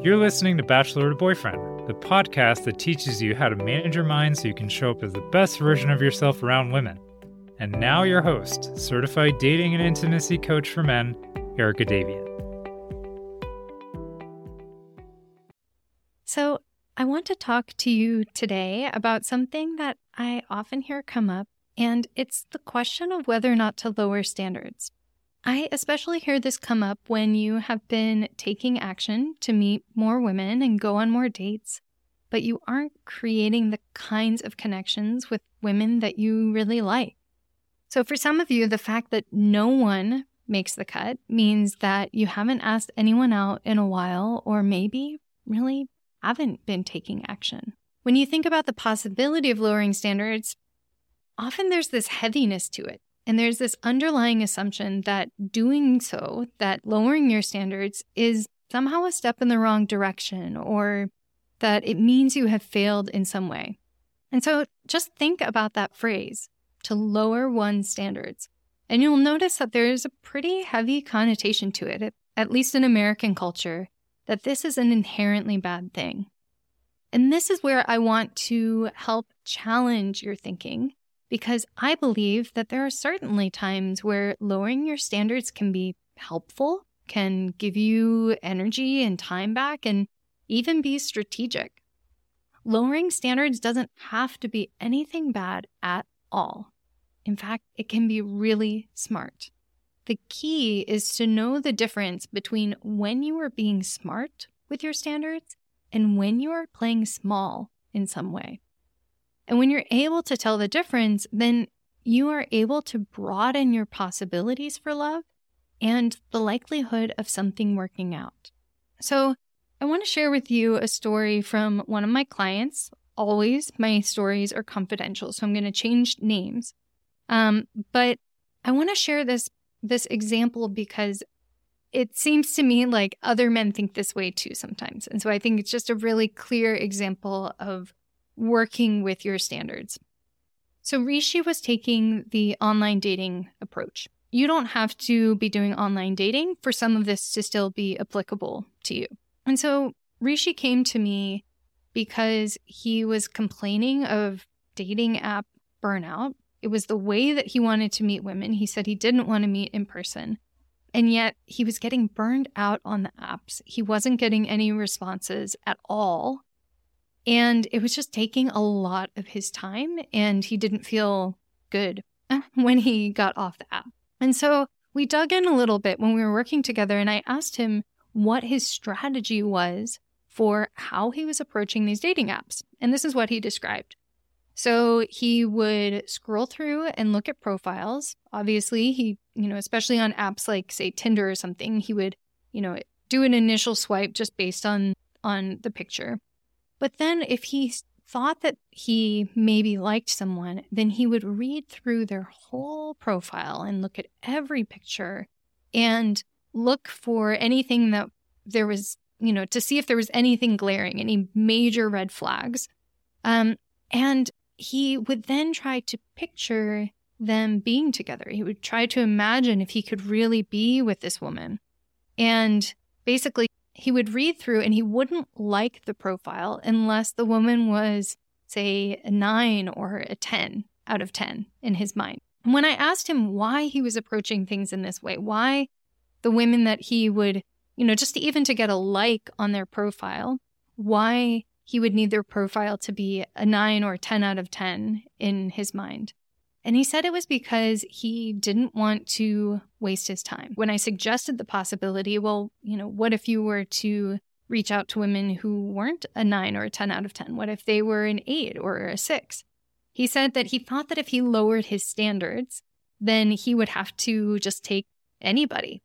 You're 0.00 0.16
listening 0.16 0.56
to 0.58 0.62
Bachelor 0.62 1.08
to 1.08 1.16
Boyfriend, 1.16 1.88
the 1.88 1.92
podcast 1.92 2.62
that 2.66 2.78
teaches 2.78 3.20
you 3.20 3.34
how 3.34 3.48
to 3.48 3.56
manage 3.56 3.96
your 3.96 4.04
mind 4.04 4.38
so 4.38 4.46
you 4.46 4.54
can 4.54 4.68
show 4.68 4.92
up 4.92 5.02
as 5.02 5.12
the 5.12 5.28
best 5.32 5.58
version 5.58 5.90
of 5.90 6.00
yourself 6.00 6.40
around 6.40 6.70
women. 6.70 7.00
And 7.58 7.72
now, 7.72 8.04
your 8.04 8.22
host, 8.22 8.78
certified 8.78 9.38
dating 9.40 9.74
and 9.74 9.82
intimacy 9.82 10.38
coach 10.38 10.68
for 10.68 10.84
men, 10.84 11.16
Erika 11.58 11.84
Davian. 11.84 12.24
So, 16.24 16.60
I 16.96 17.04
want 17.04 17.26
to 17.26 17.34
talk 17.34 17.72
to 17.78 17.90
you 17.90 18.22
today 18.34 18.88
about 18.94 19.26
something 19.26 19.74
that 19.76 19.96
I 20.16 20.42
often 20.48 20.82
hear 20.82 21.02
come 21.02 21.28
up, 21.28 21.48
and 21.76 22.06
it's 22.14 22.46
the 22.52 22.60
question 22.60 23.10
of 23.10 23.26
whether 23.26 23.52
or 23.52 23.56
not 23.56 23.76
to 23.78 23.92
lower 23.96 24.22
standards. 24.22 24.92
I 25.44 25.68
especially 25.72 26.18
hear 26.18 26.40
this 26.40 26.58
come 26.58 26.82
up 26.82 26.98
when 27.06 27.34
you 27.34 27.56
have 27.56 27.86
been 27.88 28.28
taking 28.36 28.78
action 28.78 29.34
to 29.40 29.52
meet 29.52 29.84
more 29.94 30.20
women 30.20 30.62
and 30.62 30.80
go 30.80 30.96
on 30.96 31.10
more 31.10 31.28
dates, 31.28 31.80
but 32.30 32.42
you 32.42 32.60
aren't 32.66 32.92
creating 33.04 33.70
the 33.70 33.78
kinds 33.94 34.42
of 34.42 34.56
connections 34.56 35.30
with 35.30 35.40
women 35.62 36.00
that 36.00 36.18
you 36.18 36.52
really 36.52 36.80
like. 36.80 37.16
So, 37.88 38.04
for 38.04 38.16
some 38.16 38.40
of 38.40 38.50
you, 38.50 38.66
the 38.66 38.78
fact 38.78 39.10
that 39.10 39.24
no 39.32 39.68
one 39.68 40.26
makes 40.46 40.74
the 40.74 40.84
cut 40.84 41.18
means 41.28 41.76
that 41.80 42.14
you 42.14 42.26
haven't 42.26 42.60
asked 42.60 42.90
anyone 42.96 43.32
out 43.32 43.60
in 43.64 43.78
a 43.78 43.86
while, 43.86 44.42
or 44.44 44.62
maybe 44.62 45.20
really 45.46 45.88
haven't 46.22 46.64
been 46.66 46.84
taking 46.84 47.24
action. 47.26 47.74
When 48.02 48.16
you 48.16 48.26
think 48.26 48.44
about 48.44 48.66
the 48.66 48.72
possibility 48.72 49.50
of 49.50 49.58
lowering 49.58 49.92
standards, 49.92 50.56
often 51.36 51.68
there's 51.68 51.88
this 51.88 52.08
heaviness 52.08 52.68
to 52.70 52.84
it. 52.84 53.00
And 53.28 53.38
there's 53.38 53.58
this 53.58 53.76
underlying 53.82 54.42
assumption 54.42 55.02
that 55.02 55.28
doing 55.52 56.00
so, 56.00 56.46
that 56.56 56.80
lowering 56.86 57.28
your 57.28 57.42
standards, 57.42 58.02
is 58.16 58.48
somehow 58.72 59.04
a 59.04 59.12
step 59.12 59.42
in 59.42 59.48
the 59.48 59.58
wrong 59.58 59.84
direction 59.84 60.56
or 60.56 61.10
that 61.58 61.86
it 61.86 61.98
means 61.98 62.34
you 62.34 62.46
have 62.46 62.62
failed 62.62 63.10
in 63.10 63.26
some 63.26 63.46
way. 63.50 63.78
And 64.32 64.42
so 64.42 64.64
just 64.86 65.14
think 65.14 65.42
about 65.42 65.74
that 65.74 65.94
phrase 65.94 66.48
to 66.84 66.94
lower 66.94 67.50
one's 67.50 67.90
standards. 67.90 68.48
And 68.88 69.02
you'll 69.02 69.18
notice 69.18 69.58
that 69.58 69.72
there 69.72 69.90
is 69.90 70.06
a 70.06 70.10
pretty 70.22 70.62
heavy 70.62 71.02
connotation 71.02 71.70
to 71.72 71.86
it, 71.86 72.14
at 72.34 72.50
least 72.50 72.74
in 72.74 72.82
American 72.82 73.34
culture, 73.34 73.90
that 74.24 74.44
this 74.44 74.64
is 74.64 74.78
an 74.78 74.90
inherently 74.90 75.58
bad 75.58 75.92
thing. 75.92 76.26
And 77.12 77.30
this 77.30 77.50
is 77.50 77.62
where 77.62 77.84
I 77.86 77.98
want 77.98 78.36
to 78.36 78.88
help 78.94 79.26
challenge 79.44 80.22
your 80.22 80.34
thinking 80.34 80.94
because 81.28 81.66
I 81.76 81.94
believe 81.94 82.52
that 82.54 82.68
there 82.68 82.84
are 82.84 82.90
certainly 82.90 83.50
times 83.50 84.02
where 84.02 84.36
lowering 84.40 84.86
your 84.86 84.96
standards 84.96 85.50
can 85.50 85.72
be 85.72 85.96
helpful, 86.16 86.86
can 87.06 87.48
give 87.58 87.76
you 87.76 88.36
energy 88.42 89.02
and 89.02 89.18
time 89.18 89.54
back, 89.54 89.86
and 89.86 90.08
even 90.48 90.82
be 90.82 90.98
strategic. 90.98 91.82
Lowering 92.64 93.10
standards 93.10 93.60
doesn't 93.60 93.90
have 94.10 94.38
to 94.40 94.48
be 94.48 94.70
anything 94.80 95.32
bad 95.32 95.66
at 95.82 96.06
all. 96.30 96.72
In 97.24 97.36
fact, 97.36 97.64
it 97.76 97.88
can 97.88 98.08
be 98.08 98.20
really 98.20 98.88
smart. 98.94 99.50
The 100.06 100.18
key 100.30 100.80
is 100.88 101.14
to 101.16 101.26
know 101.26 101.60
the 101.60 101.72
difference 101.72 102.26
between 102.26 102.74
when 102.82 103.22
you 103.22 103.38
are 103.40 103.50
being 103.50 103.82
smart 103.82 104.48
with 104.68 104.82
your 104.82 104.94
standards 104.94 105.56
and 105.92 106.16
when 106.16 106.40
you 106.40 106.50
are 106.50 106.66
playing 106.66 107.04
small 107.04 107.70
in 107.92 108.06
some 108.06 108.32
way. 108.32 108.60
And 109.48 109.58
when 109.58 109.70
you're 109.70 109.84
able 109.90 110.22
to 110.24 110.36
tell 110.36 110.58
the 110.58 110.68
difference, 110.68 111.26
then 111.32 111.66
you 112.04 112.28
are 112.28 112.46
able 112.52 112.82
to 112.82 112.98
broaden 112.98 113.72
your 113.72 113.86
possibilities 113.86 114.76
for 114.78 114.94
love 114.94 115.24
and 115.80 116.16
the 116.30 116.40
likelihood 116.40 117.14
of 117.16 117.28
something 117.28 117.74
working 117.74 118.14
out. 118.14 118.50
So, 119.00 119.34
I 119.80 119.84
want 119.84 120.02
to 120.02 120.10
share 120.10 120.30
with 120.30 120.50
you 120.50 120.76
a 120.76 120.88
story 120.88 121.40
from 121.40 121.80
one 121.86 122.02
of 122.02 122.10
my 122.10 122.24
clients. 122.24 122.90
Always, 123.16 123.70
my 123.78 124.00
stories 124.00 124.52
are 124.52 124.64
confidential, 124.64 125.32
so 125.32 125.46
I'm 125.46 125.52
going 125.52 125.64
to 125.64 125.72
change 125.72 126.16
names. 126.20 126.74
Um, 127.28 127.68
but 127.92 128.18
I 128.64 128.72
want 128.72 128.88
to 128.88 128.96
share 128.96 129.24
this 129.24 129.48
this 129.80 130.06
example 130.06 130.68
because 130.68 131.22
it 131.92 132.16
seems 132.16 132.54
to 132.54 132.64
me 132.64 132.86
like 132.86 133.16
other 133.22 133.50
men 133.50 133.70
think 133.70 133.94
this 133.94 134.16
way 134.16 134.32
too 134.32 134.54
sometimes, 134.54 135.06
and 135.06 135.22
so 135.22 135.30
I 135.30 135.38
think 135.38 135.60
it's 135.60 135.70
just 135.70 135.90
a 135.90 135.94
really 135.94 136.26
clear 136.26 136.74
example 136.74 137.52
of 137.60 137.94
working 138.38 139.02
with 139.02 139.24
your 139.24 139.38
standards. 139.38 139.98
So, 140.82 141.00
Rishi 141.00 141.42
was 141.42 141.60
taking 141.60 142.24
the 142.30 142.56
online 142.60 143.00
dating 143.00 143.50
approach. 143.60 144.08
You 144.30 144.46
don't 144.46 144.66
have 144.66 144.96
to 144.98 145.34
be 145.36 145.48
doing 145.48 145.74
online 145.74 146.14
dating 146.14 146.54
for 146.62 146.72
some 146.72 146.96
of 146.96 147.04
this 147.04 147.32
to 147.32 147.42
still 147.42 147.70
be 147.70 147.98
applicable 147.98 148.64
to 148.84 148.94
you. 148.94 149.06
And 149.44 149.58
so, 149.58 149.92
Rishi 150.20 150.54
came 150.54 150.84
to 150.84 150.98
me 150.98 151.44
because 151.92 152.56
he 152.64 153.04
was 153.04 153.28
complaining 153.28 154.04
of 154.04 154.46
dating 154.74 155.18
app 155.18 155.46
burnout. 155.82 156.34
It 156.62 156.68
was 156.68 156.86
the 156.86 156.96
way 156.96 157.32
that 157.32 157.48
he 157.48 157.60
wanted 157.60 157.92
to 157.92 158.04
meet 158.04 158.24
women. 158.24 158.54
He 158.54 158.66
said 158.66 158.86
he 158.86 158.94
didn't 158.94 159.28
want 159.28 159.42
to 159.44 159.48
meet 159.48 159.70
in 159.72 159.86
person. 159.86 160.38
And 160.94 161.12
yet 161.12 161.36
he 161.44 161.64
was 161.64 161.78
getting 161.78 162.06
burned 162.06 162.48
out 162.56 162.80
on 162.84 163.02
the 163.02 163.12
apps. 163.20 163.60
He 163.64 163.82
wasn't 163.82 164.20
getting 164.20 164.48
any 164.48 164.72
responses 164.72 165.54
at 165.66 165.78
all. 165.88 166.44
And 167.28 167.68
it 167.72 167.82
was 167.82 167.94
just 167.94 168.10
taking 168.10 168.48
a 168.48 168.62
lot 168.62 169.10
of 169.14 169.26
his 169.26 169.50
time, 169.50 169.98
and 170.14 170.42
he 170.42 170.56
didn't 170.56 170.86
feel 170.86 171.36
good 171.68 172.02
when 172.54 172.78
he 172.78 173.10
got 173.10 173.36
off 173.36 173.58
the 173.58 173.66
app. 173.70 173.90
And 174.18 174.34
so 174.34 174.66
we 174.94 175.04
dug 175.04 175.30
in 175.30 175.46
a 175.46 175.54
little 175.54 175.78
bit 175.78 176.00
when 176.00 176.14
we 176.14 176.22
were 176.22 176.32
working 176.32 176.62
together, 176.62 176.98
and 176.98 177.10
I 177.10 177.22
asked 177.26 177.56
him 177.56 177.84
what 178.14 178.44
his 178.44 178.66
strategy 178.66 179.42
was 179.42 180.00
for 180.26 180.70
how 180.72 181.10
he 181.10 181.26
was 181.26 181.38
approaching 181.38 181.84
these 181.84 182.00
dating 182.00 182.28
apps. 182.28 182.62
And 182.80 182.94
this 182.94 183.04
is 183.04 183.14
what 183.14 183.28
he 183.28 183.40
described. 183.40 183.96
So 184.54 185.04
he 185.10 185.44
would 185.44 186.08
scroll 186.08 186.46
through 186.46 186.86
and 186.94 187.12
look 187.12 187.28
at 187.28 187.42
profiles. 187.42 188.16
Obviously, 188.32 188.92
he, 188.92 189.18
you 189.34 189.48
know, 189.48 189.56
especially 189.56 189.98
on 189.98 190.14
apps 190.14 190.48
like 190.48 190.72
say 190.72 190.90
Tinder 190.90 191.28
or 191.28 191.34
something, 191.34 191.80
he 191.80 191.92
would, 191.92 192.16
you 192.52 192.62
know, 192.62 192.78
do 193.10 193.22
an 193.22 193.34
initial 193.34 193.74
swipe 193.74 194.14
just 194.14 194.36
based 194.38 194.64
on 194.64 194.94
on 195.22 195.58
the 195.62 195.70
picture. 195.70 196.18
But 196.78 196.98
then 196.98 197.22
if 197.22 197.44
he 197.44 197.72
thought 198.06 198.40
that 198.40 198.56
he 198.70 199.28
maybe 199.34 199.76
liked 199.76 200.08
someone, 200.08 200.62
then 200.72 200.90
he 200.90 201.06
would 201.06 201.24
read 201.24 201.68
through 201.68 202.06
their 202.06 202.28
whole 202.32 202.94
profile 202.94 203.62
and 203.62 203.82
look 203.82 203.98
at 203.98 204.06
every 204.22 204.64
picture 204.64 205.28
and 205.74 206.22
look 206.54 206.88
for 206.88 207.34
anything 207.34 207.90
that 207.90 208.10
there 208.46 208.66
was, 208.66 208.96
you 209.20 209.32
know, 209.32 209.44
to 209.44 209.60
see 209.60 209.78
if 209.78 209.86
there 209.86 209.96
was 209.96 210.10
anything 210.14 210.56
glaring, 210.56 211.00
any 211.00 211.28
major 211.34 211.88
red 211.88 212.10
flags. 212.10 212.68
Um, 213.24 213.56
and 213.90 214.30
he 214.56 214.96
would 214.96 215.24
then 215.24 215.52
try 215.52 215.80
to 215.80 215.98
picture 216.16 216.88
them 217.20 217.58
being 217.58 217.92
together. 217.92 218.30
He 218.30 218.42
would 218.42 218.62
try 218.62 218.86
to 218.86 219.00
imagine 219.00 219.60
if 219.60 219.70
he 219.70 219.82
could 219.82 220.06
really 220.06 220.42
be 220.42 220.80
with 220.80 221.00
this 221.00 221.20
woman. 221.20 221.60
And 222.16 222.74
basically, 223.04 223.48
he 223.78 223.92
would 223.92 224.12
read 224.12 224.38
through 224.38 224.60
and 224.60 224.74
he 224.74 224.82
wouldn't 224.82 225.28
like 225.36 225.84
the 225.84 225.94
profile 225.94 226.60
unless 226.64 227.12
the 227.12 227.24
woman 227.24 227.70
was, 227.70 228.16
say, 228.48 229.00
a 229.04 229.10
nine 229.10 229.68
or 229.68 229.98
a 229.98 230.16
10 230.16 230.64
out 230.88 231.00
of 231.00 231.12
10 231.12 231.46
in 231.62 231.74
his 231.74 231.94
mind. 231.94 232.20
And 232.44 232.52
when 232.52 232.64
I 232.64 232.70
asked 232.70 233.08
him 233.08 233.34
why 233.34 233.66
he 233.66 233.80
was 233.80 233.94
approaching 233.94 234.46
things 234.46 234.72
in 234.72 234.82
this 234.82 235.00
way, 235.00 235.16
why 235.16 235.68
the 236.22 236.30
women 236.32 236.64
that 236.64 236.82
he 236.82 237.08
would, 237.08 237.44
you 237.76 237.84
know, 237.84 237.94
just 237.94 238.14
to 238.14 238.20
even 238.20 238.42
to 238.44 238.54
get 238.54 238.68
a 238.68 238.74
like 238.74 239.30
on 239.38 239.52
their 239.52 239.66
profile, 239.66 240.38
why 240.74 241.44
he 241.62 241.78
would 241.78 241.94
need 241.94 242.10
their 242.10 242.24
profile 242.24 242.78
to 242.78 242.90
be 242.90 243.24
a 243.36 243.46
nine 243.46 243.84
or 243.84 243.96
10 243.96 244.24
out 244.24 244.38
of 244.38 244.50
10 244.50 245.04
in 245.20 245.50
his 245.50 245.72
mind. 245.72 246.14
And 246.68 246.76
he 246.76 246.84
said 246.84 247.06
it 247.06 247.14
was 247.14 247.24
because 247.24 247.82
he 247.88 248.34
didn't 248.34 248.74
want 248.74 249.06
to 249.14 249.62
waste 249.80 250.06
his 250.06 250.22
time. 250.22 250.52
When 250.54 250.68
I 250.68 250.76
suggested 250.76 251.38
the 251.38 251.44
possibility, 251.46 252.18
well, 252.18 252.52
you 252.60 252.76
know, 252.76 252.86
what 252.86 253.14
if 253.14 253.26
you 253.26 253.42
were 253.42 253.64
to 253.64 254.18
reach 254.50 254.70
out 254.70 254.86
to 254.88 254.98
women 254.98 255.30
who 255.30 255.64
weren't 255.68 256.04
a 256.14 256.22
nine 256.22 256.58
or 256.58 256.64
a 256.64 256.70
10 256.70 256.90
out 256.90 257.06
of 257.06 257.14
10? 257.14 257.36
What 257.36 257.48
if 257.48 257.64
they 257.64 257.80
were 257.80 258.04
an 258.04 258.20
eight 258.26 258.58
or 258.60 258.80
a 258.80 258.98
six? 258.98 259.44
He 259.94 260.06
said 260.06 260.34
that 260.34 260.48
he 260.48 260.58
thought 260.58 260.90
that 260.90 260.98
if 260.98 261.08
he 261.08 261.22
lowered 261.22 261.64
his 261.64 261.86
standards, 261.86 262.60
then 263.00 263.30
he 263.30 263.54
would 263.54 263.70
have 263.70 263.96
to 263.96 264.38
just 264.38 264.62
take 264.62 264.84
anybody. 265.22 265.80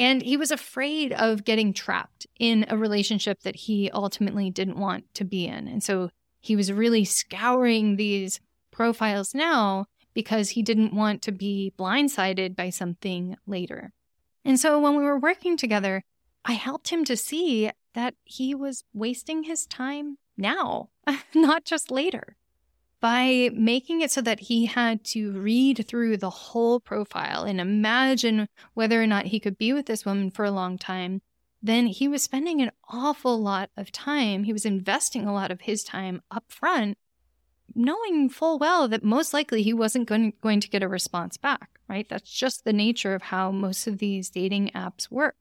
And 0.00 0.20
he 0.20 0.36
was 0.36 0.50
afraid 0.50 1.12
of 1.12 1.44
getting 1.44 1.72
trapped 1.72 2.26
in 2.40 2.66
a 2.68 2.76
relationship 2.76 3.42
that 3.44 3.54
he 3.54 3.88
ultimately 3.92 4.50
didn't 4.50 4.80
want 4.80 5.14
to 5.14 5.24
be 5.24 5.46
in. 5.46 5.68
And 5.68 5.80
so 5.80 6.10
he 6.40 6.56
was 6.56 6.72
really 6.72 7.04
scouring 7.04 7.94
these 7.94 8.40
profiles 8.72 9.32
now 9.32 9.86
because 10.14 10.50
he 10.50 10.62
didn't 10.62 10.94
want 10.94 11.22
to 11.22 11.32
be 11.32 11.72
blindsided 11.78 12.56
by 12.56 12.70
something 12.70 13.36
later. 13.46 13.92
And 14.44 14.58
so 14.58 14.80
when 14.80 14.96
we 14.96 15.04
were 15.04 15.18
working 15.18 15.56
together, 15.56 16.02
I 16.44 16.52
helped 16.52 16.88
him 16.88 17.04
to 17.04 17.16
see 17.16 17.70
that 17.94 18.14
he 18.24 18.54
was 18.54 18.84
wasting 18.92 19.42
his 19.42 19.66
time 19.66 20.18
now, 20.36 20.90
not 21.34 21.64
just 21.64 21.90
later. 21.90 22.36
By 23.00 23.50
making 23.52 24.00
it 24.00 24.10
so 24.10 24.20
that 24.22 24.40
he 24.40 24.66
had 24.66 25.04
to 25.06 25.32
read 25.32 25.86
through 25.86 26.16
the 26.16 26.30
whole 26.30 26.80
profile 26.80 27.44
and 27.44 27.60
imagine 27.60 28.48
whether 28.74 29.00
or 29.00 29.06
not 29.06 29.26
he 29.26 29.38
could 29.38 29.56
be 29.56 29.72
with 29.72 29.86
this 29.86 30.04
woman 30.04 30.30
for 30.30 30.44
a 30.44 30.50
long 30.50 30.78
time, 30.78 31.22
then 31.62 31.86
he 31.86 32.08
was 32.08 32.22
spending 32.22 32.60
an 32.60 32.70
awful 32.88 33.40
lot 33.40 33.70
of 33.76 33.92
time. 33.92 34.44
He 34.44 34.52
was 34.52 34.64
investing 34.64 35.26
a 35.26 35.34
lot 35.34 35.50
of 35.50 35.62
his 35.62 35.84
time 35.84 36.22
up 36.30 36.44
front, 36.48 36.98
knowing 37.74 38.28
full 38.28 38.58
well 38.58 38.88
that 38.88 39.04
most 39.04 39.32
likely 39.32 39.62
he 39.62 39.72
wasn't 39.72 40.08
going, 40.08 40.32
going 40.40 40.60
to 40.60 40.68
get 40.68 40.82
a 40.82 40.88
response 40.88 41.36
back, 41.36 41.78
right? 41.88 42.08
That's 42.08 42.30
just 42.30 42.64
the 42.64 42.72
nature 42.72 43.14
of 43.14 43.22
how 43.22 43.50
most 43.50 43.86
of 43.86 43.98
these 43.98 44.30
dating 44.30 44.70
apps 44.74 45.10
work. 45.10 45.36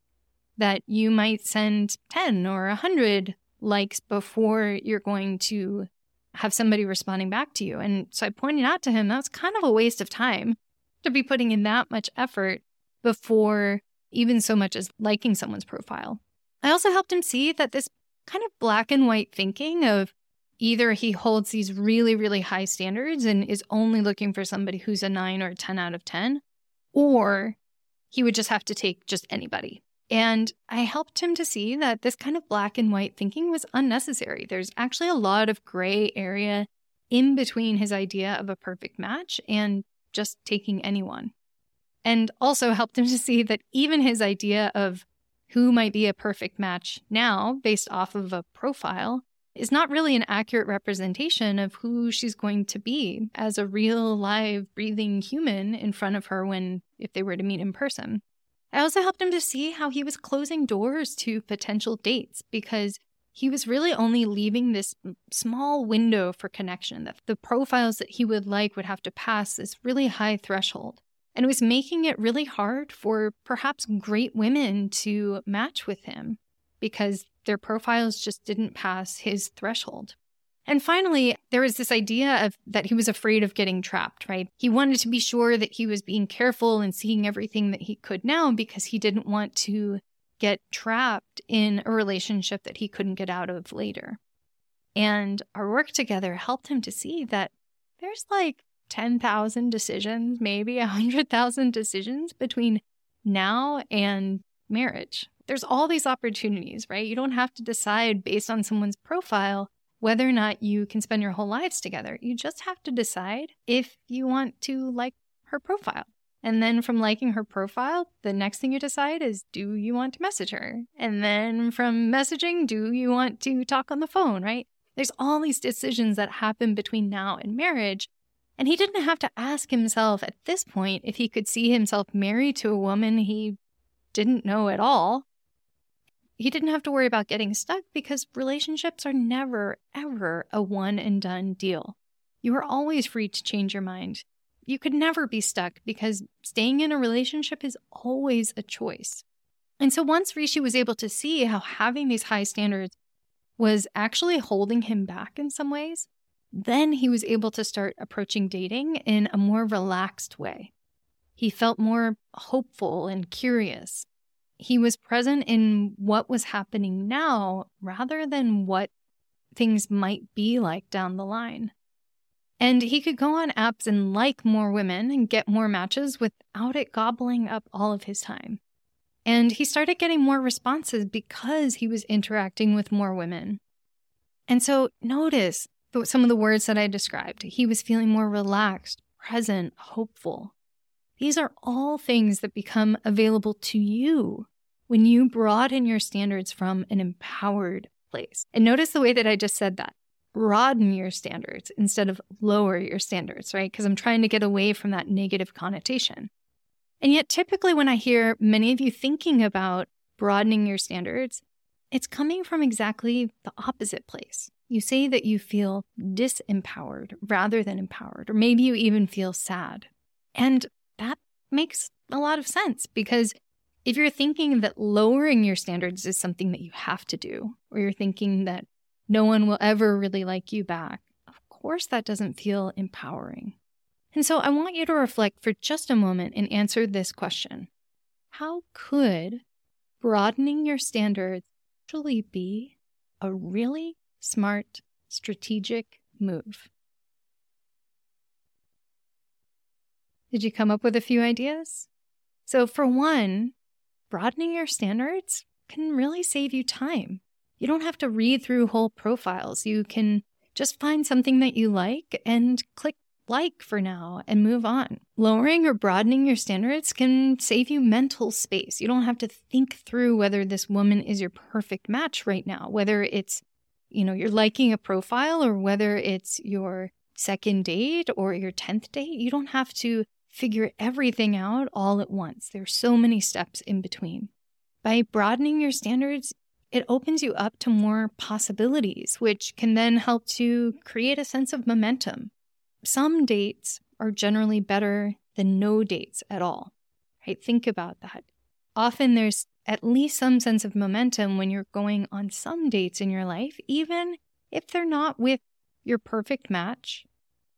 That 0.58 0.82
you 0.88 1.12
might 1.12 1.46
send 1.46 1.98
10 2.10 2.48
or 2.48 2.68
100 2.68 3.36
likes 3.62 4.00
before 4.00 4.80
you're 4.84 5.00
going 5.00 5.38
to 5.40 5.88
have 6.36 6.54
somebody 6.54 6.86
responding 6.86 7.30
back 7.30 7.54
to 7.56 7.64
you. 7.64 7.80
And 7.80 8.08
so 8.12 8.26
I 8.26 8.30
pointed 8.30 8.66
out 8.66 8.82
to 8.84 8.92
him 8.92 9.08
that's 9.08 9.30
kind 9.30 9.56
of 9.58 9.64
a 9.64 9.72
waste 9.72 10.02
of 10.02 10.10
time 10.10 10.58
to 11.04 11.12
be 11.12 11.24
putting 11.24 11.52
in 11.52 11.64
that 11.64 11.92
much 11.92 12.10
effort 12.18 12.62
before 13.04 13.82
even 14.12 14.42
so 14.42 14.56
much 14.56 14.76
as 14.76 14.90
liking 15.00 15.36
someone's 15.36 15.66
profile. 15.66 16.20
I 16.64 16.72
also 16.72 16.92
helped 16.92 17.12
him 17.12 17.22
see 17.22 17.52
that 17.54 17.72
this 17.72 17.90
kind 18.26 18.44
of 18.44 18.52
black 18.60 18.92
and 18.92 19.08
white 19.08 19.34
thinking 19.34 19.86
of 19.86 20.14
either 20.60 20.94
he 20.94 21.12
holds 21.12 21.52
these 21.52 21.74
really, 21.74 22.16
really 22.16 22.42
high 22.42 22.66
standards 22.66 23.26
and 23.26 23.44
is 23.44 23.64
only 23.70 24.02
looking 24.02 24.34
for 24.34 24.46
somebody 24.46 24.80
who's 24.80 25.04
a 25.04 25.10
nine 25.10 25.42
or 25.42 25.50
a 25.50 25.56
10 25.56 25.78
out 25.80 25.94
of 25.94 26.04
10, 26.06 26.42
or 26.94 27.56
he 28.10 28.24
would 28.24 28.36
just 28.36 28.50
have 28.50 28.66
to 28.66 28.76
take 28.76 29.06
just 29.06 29.28
anybody. 29.30 29.84
And 30.10 30.52
I 30.70 30.82
helped 30.82 31.20
him 31.20 31.36
to 31.36 31.44
see 31.44 31.76
that 31.76 32.02
this 32.02 32.16
kind 32.16 32.38
of 32.38 32.48
black 32.48 32.78
and 32.78 32.92
white 32.92 33.18
thinking 33.18 33.52
was 33.52 33.66
unnecessary. 33.74 34.46
There's 34.48 34.72
actually 34.78 35.10
a 35.10 35.16
lot 35.16 35.50
of 35.50 35.66
gray 35.66 36.12
area 36.16 36.68
in 37.10 37.36
between 37.36 37.78
his 37.78 37.92
idea 37.92 38.36
of 38.36 38.50
a 38.50 38.56
perfect 38.56 38.98
match 38.98 39.42
and 39.48 39.84
just 40.14 40.38
taking 40.46 40.84
anyone. 40.84 41.32
And 42.06 42.32
also 42.40 42.72
helped 42.72 42.98
him 42.98 43.06
to 43.08 43.18
see 43.18 43.44
that 43.44 43.62
even 43.74 44.02
his 44.02 44.22
idea 44.22 44.72
of 44.74 45.06
who 45.52 45.72
might 45.72 45.94
be 45.94 46.08
a 46.08 46.14
perfect 46.14 46.60
match 46.60 47.02
now, 47.10 47.60
based 47.64 47.88
off 47.92 48.16
of 48.16 48.34
a 48.34 48.44
profile, 48.54 49.24
is 49.58 49.72
not 49.72 49.90
really 49.90 50.16
an 50.16 50.26
accurate 50.28 50.68
representation 50.68 51.60
of 51.60 51.76
who 51.76 52.12
she's 52.12 52.36
going 52.36 52.66
to 52.66 52.80
be 52.80 53.30
as 53.36 53.58
a 53.58 53.68
real, 53.68 54.16
live, 54.18 54.74
breathing 54.76 55.22
human 55.22 55.74
in 55.76 55.92
front 55.92 56.16
of 56.16 56.28
her 56.28 56.46
when, 56.46 56.82
if 57.00 57.12
they 57.14 57.24
were 57.24 57.36
to 57.36 57.44
meet 57.44 57.60
in 57.60 57.74
person. 57.74 58.22
I 58.72 58.82
also 58.82 59.02
helped 59.02 59.22
him 59.22 59.32
to 59.32 59.42
see 59.42 59.72
how 59.72 59.90
he 59.90 60.04
was 60.04 60.18
closing 60.18 60.66
doors 60.66 61.16
to 61.16 61.42
potential 61.42 61.96
dates 61.96 62.42
because 62.52 63.00
he 63.32 63.50
was 63.50 63.68
really 63.68 63.94
only 63.94 64.26
leaving 64.26 64.72
this 64.72 64.96
small 65.32 65.86
window 65.86 66.34
for 66.34 66.50
connection 66.50 67.04
that 67.04 67.18
the 67.28 67.36
profiles 67.36 67.98
that 67.98 68.12
he 68.12 68.26
would 68.26 68.48
like 68.48 68.76
would 68.76 68.86
have 68.86 69.02
to 69.04 69.12
pass 69.12 69.56
this 69.56 69.76
really 69.84 70.08
high 70.08 70.38
threshold. 70.38 71.02
And 71.36 71.44
it 71.44 71.48
was 71.48 71.62
making 71.62 72.06
it 72.06 72.18
really 72.18 72.46
hard 72.46 72.92
for 72.92 73.34
perhaps 73.46 73.86
great 73.86 74.36
women 74.36 74.90
to 74.90 75.44
match 75.46 75.86
with 75.86 76.04
him 76.06 76.40
because 76.80 77.26
their 77.48 77.58
profiles 77.58 78.20
just 78.20 78.46
didn't 78.46 78.76
pass 78.76 79.18
his 79.18 79.48
threshold. 79.56 80.14
And 80.68 80.84
finally, 80.84 81.36
there 81.50 81.62
was 81.62 81.78
this 81.78 81.92
idea 81.92 82.46
of 82.46 82.58
that 82.68 82.88
he 82.88 82.94
was 82.94 83.08
afraid 83.08 83.42
of 83.42 83.56
getting 83.56 83.82
trapped, 83.82 84.28
right? 84.28 84.50
He 84.58 84.70
wanted 84.70 85.00
to 85.00 85.08
be 85.08 85.20
sure 85.20 85.58
that 85.58 85.74
he 85.74 85.88
was 85.88 86.02
being 86.02 86.28
careful 86.28 86.82
and 86.82 86.94
seeing 86.94 87.26
everything 87.26 87.72
that 87.72 87.84
he 87.84 87.96
could 87.96 88.24
now 88.26 88.52
because 88.52 88.86
he 88.86 89.00
didn't 89.00 89.26
want 89.26 89.56
to 89.56 90.00
get 90.40 90.60
trapped 90.72 91.42
in 91.48 91.82
a 91.86 91.92
relationship 91.92 92.64
that 92.64 92.78
he 92.78 92.88
couldn't 92.88 93.16
get 93.16 93.30
out 93.30 93.50
of 93.50 93.72
later. 93.72 94.20
And 94.96 95.42
our 95.56 95.72
work 95.72 95.92
together 95.92 96.36
helped 96.36 96.68
him 96.68 96.82
to 96.82 96.92
see 96.92 97.24
that 97.26 97.52
there's 98.00 98.26
like 98.30 98.64
10,000 98.90 99.70
decisions, 99.70 100.42
maybe 100.42 100.78
100,000 100.78 101.72
decisions 101.72 102.34
between 102.34 102.82
now 103.24 103.84
and 103.90 104.42
marriage. 104.70 105.30
There's 105.48 105.64
all 105.64 105.88
these 105.88 106.06
opportunities, 106.06 106.88
right? 106.90 107.06
You 107.06 107.16
don't 107.16 107.32
have 107.32 107.54
to 107.56 107.64
decide 107.64 108.24
based 108.24 108.50
on 108.50 108.64
someone's 108.64 108.98
profile 108.98 109.70
whether 110.00 110.28
or 110.28 110.32
not 110.32 110.62
you 110.62 110.86
can 110.86 111.02
spend 111.02 111.22
your 111.22 111.32
whole 111.32 111.48
lives 111.48 111.82
together. 111.82 112.20
You 112.22 112.36
just 112.36 112.62
have 112.62 112.82
to 112.84 112.92
decide 112.92 113.54
if 113.66 113.98
you 114.08 114.28
want 114.28 114.62
to 114.62 114.92
like 114.92 115.16
her 115.46 115.60
profile. 115.60 116.04
And 116.44 116.62
then 116.62 116.82
from 116.82 117.00
liking 117.00 117.34
her 117.34 117.44
profile, 117.44 118.08
the 118.22 118.32
next 118.32 118.60
thing 118.60 118.72
you 118.72 118.80
decide 118.80 119.22
is 119.22 119.44
do 119.52 119.74
you 119.74 119.94
want 119.94 120.14
to 120.14 120.22
message 120.22 120.52
her? 120.52 120.84
And 120.98 121.24
then 121.24 121.72
from 121.72 122.12
messaging, 122.12 122.68
do 122.68 122.92
you 122.92 123.10
want 123.10 123.40
to 123.42 123.66
talk 123.66 123.92
on 123.92 124.00
the 124.00 124.08
phone, 124.08 124.44
right? 124.44 124.68
There's 124.96 125.12
all 125.18 125.40
these 125.40 125.60
decisions 125.60 126.16
that 126.16 126.34
happen 126.34 126.76
between 126.76 127.10
now 127.10 127.38
and 127.42 127.56
marriage. 127.56 128.08
And 128.58 128.68
he 128.68 128.76
didn't 128.76 129.04
have 129.04 129.20
to 129.20 129.32
ask 129.38 129.72
himself 129.72 130.24
at 130.24 130.36
this 130.46 130.64
point 130.64 131.04
if 131.06 131.18
he 131.18 131.28
could 131.28 131.48
see 131.48 131.72
himself 131.72 132.08
married 132.14 132.56
to 132.58 132.72
a 132.72 132.78
woman 132.78 133.20
he 133.20 133.58
didn't 134.18 134.46
know 134.46 134.68
at 134.68 134.80
all 134.80 135.28
he 136.38 136.50
didn't 136.52 136.70
have 136.70 136.84
to 136.84 136.92
worry 136.92 137.08
about 137.08 137.28
getting 137.28 137.54
stuck 137.54 137.84
because 137.94 138.28
relationships 138.36 139.06
are 139.06 139.14
never, 139.14 139.80
ever 139.96 140.46
a 140.54 140.62
one 140.62 141.00
and 141.00 141.22
done 141.22 141.54
deal. 141.54 141.98
You 142.44 142.56
are 142.56 142.64
always 142.64 143.08
free 143.08 143.28
to 143.28 143.44
change 143.44 143.74
your 143.74 143.82
mind. 143.82 144.24
You 144.64 144.78
could 144.78 144.94
never 144.94 145.26
be 145.26 145.42
stuck 145.42 145.80
because 145.86 146.24
staying 146.44 146.82
in 146.82 146.92
a 146.92 146.98
relationship 146.98 147.64
is 147.64 147.78
always 147.92 148.54
a 148.56 148.62
choice. 148.62 149.24
And 149.80 149.92
so 149.92 150.04
once 150.04 150.36
Rishi 150.36 150.60
was 150.60 150.76
able 150.76 150.96
to 150.96 151.10
see 151.10 151.46
how 151.46 151.60
having 151.60 152.08
these 152.08 152.24
high 152.24 152.44
standards 152.44 152.96
was 153.58 153.88
actually 153.96 154.38
holding 154.38 154.84
him 154.84 155.06
back 155.06 155.40
in 155.40 155.50
some 155.50 155.72
ways, 155.72 156.08
then 156.54 156.94
he 156.94 157.10
was 157.10 157.24
able 157.24 157.50
to 157.52 157.64
start 157.64 157.96
approaching 157.98 158.48
dating 158.48 158.98
in 158.98 159.28
a 159.34 159.38
more 159.38 159.66
relaxed 159.66 160.38
way. 160.38 160.74
He 161.38 161.50
felt 161.50 161.80
more 161.80 162.18
hopeful 162.34 163.08
and 163.08 163.32
curious 163.32 164.06
he 164.58 164.78
was 164.78 164.98
present 164.98 165.44
in 165.48 165.94
what 165.98 166.30
was 166.30 166.46
happening 166.46 167.08
now 167.08 167.68
rather 167.82 168.26
than 168.26 168.66
what 168.66 168.90
things 169.56 169.90
might 169.90 170.24
be 170.36 170.60
like 170.60 170.90
down 170.90 171.18
the 171.18 171.26
line. 171.26 171.72
And 172.60 172.82
he 172.82 173.02
could 173.02 173.18
go 173.18 173.36
on 173.36 173.52
apps 173.52 173.86
and 173.86 174.14
like 174.14 174.44
more 174.44 174.72
women 174.72 175.12
and 175.12 175.30
get 175.30 175.48
more 175.48 175.68
matches 175.68 176.20
without 176.20 176.76
it 176.76 176.92
gobbling 176.92 177.48
up 177.48 177.70
all 177.72 177.94
of 177.94 178.04
his 178.04 178.20
time. 178.20 178.60
And 179.26 179.52
he 179.52 179.66
started 179.66 180.00
getting 180.00 180.22
more 180.22 180.42
responses 180.42 181.06
because 181.06 181.76
he 181.76 181.88
was 181.88 182.04
interacting 182.06 182.74
with 182.74 182.92
more 182.92 183.14
women. 183.14 183.60
And 184.48 184.64
so 184.64 184.90
notice 185.02 185.68
some 186.04 186.24
of 186.24 186.30
the 186.30 186.36
words 186.36 186.66
that 186.66 186.78
I 186.78 186.88
described. 186.88 187.44
He 187.44 187.66
was 187.66 187.82
feeling 187.82 188.10
more 188.10 188.30
relaxed, 188.30 189.02
present, 189.20 189.74
hopeful. 189.78 190.56
These 191.20 191.38
are 191.38 191.52
all 191.64 191.98
things 191.98 192.40
that 192.42 192.54
become 192.54 192.98
available 193.04 193.54
to 193.54 193.80
you 193.80 194.48
when 194.88 195.06
you 195.06 195.30
broaden 195.30 195.86
your 195.86 196.00
standards 196.00 196.52
from 196.52 196.86
an 196.90 197.00
empowered 197.00 197.90
place. 198.12 198.46
And 198.54 198.64
notice 198.64 198.92
the 198.92 199.02
way 199.02 199.14
that 199.14 199.28
I 199.28 199.36
just 199.36 199.56
said 199.56 199.78
that 199.78 199.94
broaden 200.34 200.94
your 200.94 201.12
standards 201.12 201.72
instead 201.78 202.10
of 202.10 202.22
lower 202.42 202.78
your 202.78 203.00
standards, 203.00 203.54
right? 203.54 203.72
Because 203.72 203.86
I'm 203.86 203.96
trying 203.96 204.22
to 204.22 204.28
get 204.28 204.44
away 204.44 204.74
from 204.74 204.92
that 204.92 205.10
negative 205.10 205.54
connotation. 205.54 206.30
And 207.02 207.12
yet, 207.12 207.30
typically, 207.30 207.74
when 207.74 207.88
I 207.88 207.96
hear 207.96 208.36
many 208.40 208.72
of 208.72 208.80
you 208.80 208.92
thinking 208.92 209.44
about 209.44 209.88
broadening 210.18 210.66
your 210.66 210.78
standards, 210.78 211.42
it's 211.92 212.08
coming 212.08 212.44
from 212.44 212.64
exactly 212.64 213.32
the 213.44 213.52
opposite 213.58 214.08
place. 214.08 214.50
You 214.70 214.82
say 214.82 215.08
that 215.08 215.26
you 215.26 215.40
feel 215.40 215.86
disempowered 216.00 217.14
rather 217.22 217.64
than 217.64 217.80
empowered, 217.80 218.30
or 218.30 218.34
maybe 218.34 218.64
you 218.64 218.74
even 218.74 219.08
feel 219.08 219.32
sad. 219.32 219.88
And 220.36 220.66
makes 221.52 221.90
a 222.12 222.18
lot 222.18 222.40
of 222.40 222.48
sense 222.48 222.86
because 222.86 223.34
if 223.86 223.96
you're 223.96 224.10
thinking 224.10 224.62
that 224.62 224.78
lowering 224.78 225.44
your 225.44 225.56
standards 225.56 226.06
is 226.06 226.18
something 226.18 226.52
that 226.52 226.62
you 226.62 226.72
have 226.74 227.06
to 227.06 227.18
do, 227.18 227.56
or 227.72 227.80
you're 227.80 227.94
thinking 227.94 228.46
that 228.46 228.66
no 229.08 229.24
one 229.24 229.48
will 229.48 229.58
ever 229.62 229.98
really 229.98 230.26
like 230.26 230.52
you 230.52 230.64
back, 230.64 231.02
of 231.28 231.36
course 231.48 231.86
that 231.88 232.06
doesn't 232.06 232.40
feel 232.40 232.74
empowering. 232.76 233.54
And 234.14 234.26
so 234.26 234.40
I 234.40 234.50
want 234.50 234.76
you 234.76 234.86
to 234.86 234.94
reflect 234.94 235.42
for 235.42 235.54
just 235.62 235.90
a 235.90 235.96
moment 235.96 236.34
and 236.36 236.52
answer 236.52 236.86
this 236.86 237.12
question 237.12 237.68
How 238.32 238.64
could 238.74 239.42
broadening 240.02 240.66
your 240.66 240.78
standards 240.78 241.46
actually 241.86 242.22
be 242.22 242.78
a 243.22 243.34
really 243.34 243.96
smart, 244.20 244.82
strategic 245.08 246.00
move? 246.20 246.70
Did 250.32 250.44
you 250.44 250.52
come 250.52 250.72
up 250.72 250.84
with 250.84 250.96
a 250.96 251.02
few 251.02 251.22
ideas? 251.22 251.88
So, 252.46 252.68
for 252.68 252.86
one, 252.86 253.54
broadening 254.10 254.54
your 254.54 254.68
standards 254.68 255.46
can 255.70 255.96
really 255.96 256.24
save 256.24 256.54
you 256.54 256.64
time. 256.64 257.22
You 257.60 257.68
don't 257.68 257.82
have 257.82 257.98
to 258.00 258.10
read 258.10 258.44
through 258.44 258.68
whole 258.68 258.90
profiles. 258.90 259.66
You 259.66 259.84
can 259.84 260.24
just 260.54 260.80
find 260.80 261.06
something 261.06 261.40
that 261.40 261.56
you 261.56 261.70
like 261.70 262.22
and 262.26 262.62
click 262.76 262.96
like 263.30 263.62
for 263.62 263.82
now 263.82 264.22
and 264.28 264.44
move 264.44 264.66
on. 264.66 265.00
Lowering 265.18 265.66
or 265.66 265.74
broadening 265.74 266.26
your 266.26 266.36
standards 266.36 266.94
can 266.94 267.40
save 267.40 267.70
you 267.70 267.82
mental 267.82 268.32
space. 268.32 268.80
You 268.80 268.88
don't 268.88 269.04
have 269.04 269.18
to 269.20 269.28
think 269.28 269.76
through 269.76 270.18
whether 270.18 270.46
this 270.46 270.70
woman 270.70 271.02
is 271.02 271.20
your 271.20 271.30
perfect 271.30 271.90
match 271.90 272.26
right 272.26 272.46
now, 272.48 272.68
whether 272.70 273.04
it's, 273.04 273.42
you 273.90 274.06
know, 274.06 274.14
you're 274.14 274.30
liking 274.30 274.72
a 274.72 274.78
profile 274.78 275.44
or 275.44 275.54
whether 275.58 275.98
it's 275.98 276.40
your 276.40 276.92
second 277.16 277.66
date 277.66 278.10
or 278.16 278.34
your 278.34 278.52
10th 278.52 278.92
date. 278.92 279.20
You 279.20 279.32
don't 279.32 279.48
have 279.48 279.74
to 279.76 280.06
figure 280.38 280.72
everything 280.78 281.36
out 281.36 281.68
all 281.74 282.00
at 282.00 282.12
once. 282.12 282.50
There's 282.54 282.76
so 282.76 282.96
many 282.96 283.20
steps 283.20 283.62
in 283.62 283.82
between. 283.82 284.30
By 284.84 285.02
broadening 285.02 285.60
your 285.60 285.72
standards, 285.72 286.32
it 286.72 286.86
opens 286.88 287.24
you 287.24 287.34
up 287.34 287.58
to 287.60 287.72
more 287.72 288.12
possibilities, 288.18 289.16
which 289.20 289.56
can 289.56 289.74
then 289.74 289.98
help 289.98 290.28
to 290.28 290.76
create 290.86 291.18
a 291.18 291.26
sense 291.26 291.54
of 291.54 291.66
momentum. 291.66 292.30
Some 292.86 293.26
dates 293.26 293.80
are 294.00 294.12
generally 294.12 294.60
better 294.60 295.16
than 295.36 295.58
no 295.58 295.84
dates 295.84 296.24
at 296.30 296.44
all. 296.44 296.72
Right? 297.26 297.44
Think 297.44 297.66
about 297.66 298.02
that. 298.02 298.24
Often 298.76 299.16
there's 299.16 299.48
at 299.66 299.84
least 299.84 300.20
some 300.20 300.40
sense 300.40 300.64
of 300.64 300.76
momentum 300.76 301.38
when 301.38 301.50
you're 301.50 301.66
going 301.74 302.08
on 302.12 302.30
some 302.30 302.70
dates 302.70 303.02
in 303.02 303.10
your 303.10 303.26
life, 303.26 303.58
even 303.68 304.18
if 304.52 304.68
they're 304.68 304.86
not 304.86 305.20
with 305.20 305.40
your 305.84 305.98
perfect 305.98 306.52
match. 306.52 307.06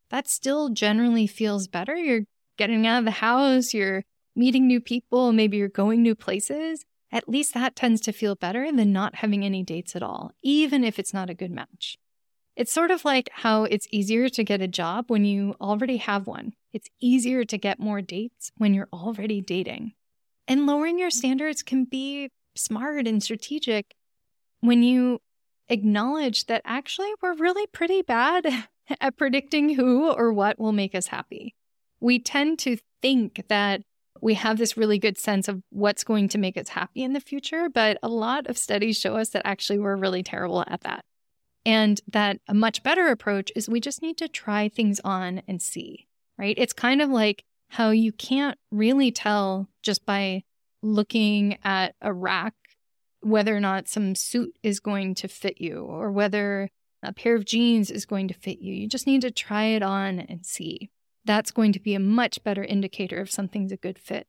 That 0.08 0.28
still 0.28 0.70
generally 0.70 1.26
feels 1.26 1.68
better. 1.68 1.94
You're 1.94 2.22
getting 2.56 2.86
out 2.86 3.00
of 3.00 3.04
the 3.04 3.10
house, 3.10 3.74
you're 3.74 4.04
meeting 4.36 4.66
new 4.66 4.80
people, 4.80 5.32
maybe 5.32 5.56
you're 5.56 5.68
going 5.68 6.02
new 6.02 6.14
places. 6.14 6.84
At 7.12 7.28
least 7.28 7.54
that 7.54 7.74
tends 7.74 8.00
to 8.02 8.12
feel 8.12 8.36
better 8.36 8.70
than 8.70 8.92
not 8.92 9.16
having 9.16 9.44
any 9.44 9.62
dates 9.62 9.96
at 9.96 10.02
all, 10.02 10.32
even 10.42 10.84
if 10.84 10.98
it's 10.98 11.12
not 11.12 11.28
a 11.28 11.34
good 11.34 11.50
match. 11.50 11.98
It's 12.56 12.72
sort 12.72 12.90
of 12.90 13.04
like 13.04 13.30
how 13.32 13.64
it's 13.64 13.88
easier 13.90 14.28
to 14.28 14.44
get 14.44 14.60
a 14.60 14.68
job 14.68 15.06
when 15.08 15.24
you 15.24 15.54
already 15.60 15.96
have 15.96 16.26
one. 16.26 16.52
It's 16.72 16.88
easier 17.00 17.44
to 17.44 17.58
get 17.58 17.80
more 17.80 18.00
dates 18.00 18.52
when 18.56 18.74
you're 18.74 18.88
already 18.92 19.40
dating. 19.40 19.92
And 20.46 20.66
lowering 20.66 20.98
your 20.98 21.10
standards 21.10 21.62
can 21.62 21.84
be 21.84 22.30
smart 22.54 23.06
and 23.06 23.22
strategic 23.22 23.94
when 24.60 24.82
you 24.82 25.20
acknowledge 25.68 26.46
that 26.46 26.62
actually 26.64 27.10
we're 27.22 27.34
really 27.34 27.66
pretty 27.68 28.02
bad 28.02 28.46
at 29.00 29.16
predicting 29.16 29.74
who 29.74 30.10
or 30.10 30.32
what 30.32 30.58
will 30.58 30.72
make 30.72 30.94
us 30.94 31.06
happy. 31.06 31.54
We 32.00 32.18
tend 32.18 32.58
to 32.60 32.78
think 33.02 33.44
that 33.48 33.82
we 34.20 34.34
have 34.34 34.58
this 34.58 34.76
really 34.76 34.98
good 34.98 35.18
sense 35.18 35.48
of 35.48 35.62
what's 35.70 36.04
going 36.04 36.28
to 36.28 36.38
make 36.38 36.56
us 36.56 36.68
happy 36.70 37.02
in 37.02 37.12
the 37.12 37.20
future, 37.20 37.68
but 37.68 37.98
a 38.02 38.08
lot 38.08 38.46
of 38.48 38.58
studies 38.58 38.98
show 38.98 39.16
us 39.16 39.30
that 39.30 39.46
actually 39.46 39.78
we're 39.78 39.96
really 39.96 40.22
terrible 40.22 40.64
at 40.66 40.82
that. 40.82 41.04
And 41.64 42.00
that 42.08 42.38
a 42.48 42.54
much 42.54 42.82
better 42.82 43.08
approach 43.08 43.52
is 43.54 43.68
we 43.68 43.80
just 43.80 44.02
need 44.02 44.16
to 44.18 44.28
try 44.28 44.68
things 44.68 45.00
on 45.04 45.42
and 45.46 45.60
see, 45.60 46.06
right? 46.38 46.54
It's 46.58 46.72
kind 46.72 47.02
of 47.02 47.10
like 47.10 47.44
how 47.68 47.90
you 47.90 48.12
can't 48.12 48.58
really 48.70 49.12
tell 49.12 49.68
just 49.82 50.04
by 50.04 50.42
looking 50.82 51.58
at 51.62 51.94
a 52.00 52.12
rack 52.12 52.54
whether 53.20 53.54
or 53.54 53.60
not 53.60 53.88
some 53.88 54.14
suit 54.14 54.56
is 54.62 54.80
going 54.80 55.14
to 55.14 55.28
fit 55.28 55.60
you 55.60 55.84
or 55.84 56.10
whether 56.10 56.70
a 57.02 57.12
pair 57.12 57.34
of 57.34 57.44
jeans 57.44 57.90
is 57.90 58.06
going 58.06 58.28
to 58.28 58.34
fit 58.34 58.60
you. 58.60 58.74
You 58.74 58.88
just 58.88 59.06
need 59.06 59.20
to 59.22 59.30
try 59.30 59.64
it 59.64 59.82
on 59.82 60.18
and 60.18 60.44
see. 60.44 60.90
That's 61.24 61.50
going 61.50 61.72
to 61.72 61.80
be 61.80 61.94
a 61.94 62.00
much 62.00 62.42
better 62.42 62.64
indicator 62.64 63.20
if 63.20 63.30
something's 63.30 63.72
a 63.72 63.76
good 63.76 63.98
fit. 63.98 64.26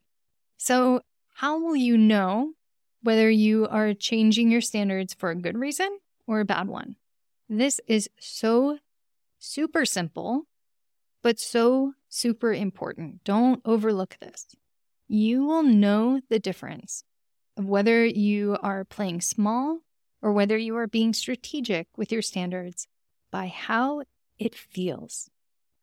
So, 0.58 1.02
how 1.36 1.60
will 1.60 1.76
you 1.76 1.98
know 1.98 2.54
whether 3.02 3.30
you 3.30 3.68
are 3.68 3.94
changing 3.94 4.52
your 4.52 4.62
standards 4.62 5.14
for 5.14 5.32
a 5.32 5.36
good 5.36 5.58
reason 5.58 6.00
or 6.28 6.40
a 6.40 6.46
bad 6.46 6.68
one? 6.68 6.98
This 7.50 7.80
is 7.88 8.10
so 8.20 8.78
super 9.40 9.86
simple, 9.86 10.44
but 11.22 11.40
so 11.40 11.94
super 12.10 12.54
important. 12.54 13.24
Don't 13.24 13.62
overlook 13.66 14.18
this. 14.22 14.48
You 15.08 15.46
will 15.46 15.64
know 15.64 16.22
the 16.30 16.40
difference 16.40 17.04
of 17.58 17.66
whether 17.66 18.06
you 18.06 18.58
are 18.62 18.86
playing 18.86 19.22
small 19.22 19.80
or 20.22 20.32
whether 20.32 20.58
you 20.58 20.76
are 20.78 20.88
being 20.88 21.14
strategic 21.14 21.88
with 21.98 22.12
your 22.12 22.22
standards 22.22 22.88
by 23.32 23.48
how 23.48 24.04
it 24.38 24.56
feels. 24.56 25.30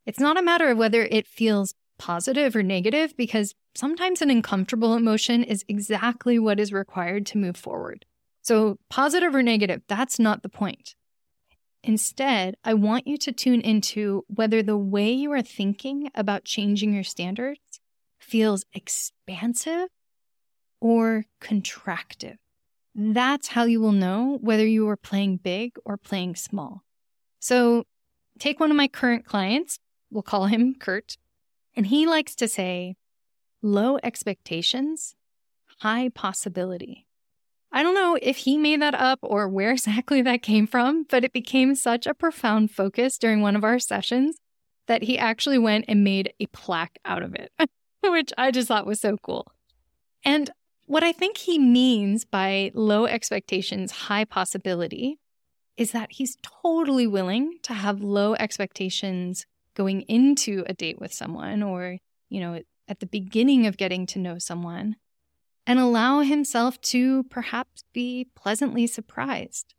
It's 0.09 0.19
not 0.19 0.39
a 0.39 0.41
matter 0.41 0.69
of 0.69 0.77
whether 0.79 1.03
it 1.03 1.27
feels 1.27 1.75
positive 1.99 2.55
or 2.55 2.63
negative, 2.63 3.15
because 3.15 3.53
sometimes 3.75 4.23
an 4.23 4.31
uncomfortable 4.31 4.95
emotion 4.95 5.43
is 5.43 5.63
exactly 5.67 6.39
what 6.39 6.59
is 6.59 6.73
required 6.73 7.27
to 7.27 7.37
move 7.37 7.55
forward. 7.55 8.07
So, 8.41 8.79
positive 8.89 9.35
or 9.35 9.43
negative, 9.43 9.83
that's 9.87 10.17
not 10.17 10.41
the 10.41 10.49
point. 10.49 10.95
Instead, 11.83 12.55
I 12.63 12.73
want 12.73 13.05
you 13.05 13.19
to 13.19 13.31
tune 13.31 13.61
into 13.61 14.25
whether 14.25 14.63
the 14.63 14.79
way 14.79 15.11
you 15.11 15.31
are 15.31 15.43
thinking 15.43 16.09
about 16.15 16.43
changing 16.43 16.91
your 16.91 17.03
standards 17.03 17.79
feels 18.17 18.65
expansive 18.73 19.89
or 20.81 21.25
contractive. 21.39 22.37
That's 22.95 23.49
how 23.49 23.65
you 23.65 23.79
will 23.79 23.91
know 23.91 24.39
whether 24.41 24.65
you 24.65 24.89
are 24.89 24.97
playing 24.97 25.37
big 25.37 25.75
or 25.85 25.97
playing 25.97 26.35
small. 26.35 26.81
So, 27.39 27.83
take 28.39 28.59
one 28.59 28.71
of 28.71 28.77
my 28.77 28.87
current 28.87 29.23
clients, 29.23 29.77
we'll 30.11 30.23
call 30.23 30.45
him 30.45 30.75
Kurt, 30.79 31.17
and 31.75 31.87
he 31.87 32.07
likes 32.07 32.35
to 32.35 32.47
say, 32.47 32.95
low 33.61 33.99
expectations, 34.03 35.15
high 35.79 36.09
possibility. 36.09 37.05
I 37.71 37.83
don't 37.83 37.93
know 37.93 38.17
if 38.21 38.37
he 38.37 38.57
made 38.57 38.81
that 38.81 38.95
up 38.95 39.19
or 39.21 39.47
where 39.47 39.71
exactly 39.73 40.21
that 40.21 40.41
came 40.41 40.67
from, 40.67 41.05
but 41.09 41.23
it 41.23 41.33
became 41.33 41.75
such 41.75 42.07
a 42.07 42.13
profound 42.13 42.71
focus 42.71 43.17
during 43.17 43.41
one 43.41 43.55
of 43.55 43.63
our 43.63 43.79
sessions 43.79 44.37
that 44.87 45.03
he 45.03 45.17
actually 45.17 45.59
went 45.59 45.85
and 45.87 46.03
made 46.03 46.33
a 46.39 46.47
plaque 46.47 46.97
out 47.05 47.21
of 47.21 47.35
it, 47.35 47.51
which 48.03 48.33
I 48.37 48.51
just 48.51 48.67
thought 48.67 48.87
was 48.87 48.99
so 48.99 49.17
cool. 49.21 49.51
And 50.25 50.49
what 50.85 51.03
I 51.03 51.11
think 51.11 51.37
he 51.37 51.59
means 51.59 52.25
by 52.25 52.71
low 52.73 53.05
expectations, 53.05 53.91
high 53.91 54.25
possibility 54.25 55.19
is 55.77 55.91
that 55.91 56.13
he's 56.13 56.37
totally 56.41 57.05
willing 57.05 57.59
to 57.63 57.73
have 57.73 58.01
low 58.01 58.33
expectations 58.33 59.45
going 59.75 60.01
into 60.01 60.63
a 60.67 60.73
date 60.73 60.99
with 60.99 61.13
someone 61.13 61.63
or, 61.63 61.97
you 62.29 62.39
know, 62.39 62.61
at 62.87 62.99
the 62.99 63.05
beginning 63.05 63.67
of 63.67 63.77
getting 63.77 64.05
to 64.07 64.19
know 64.19 64.39
someone 64.39 64.95
and 65.67 65.79
allow 65.79 66.21
himself 66.21 66.81
to 66.81 67.23
perhaps 67.25 67.83
be 67.93 68.27
pleasantly 68.35 68.87
surprised. 68.87 69.75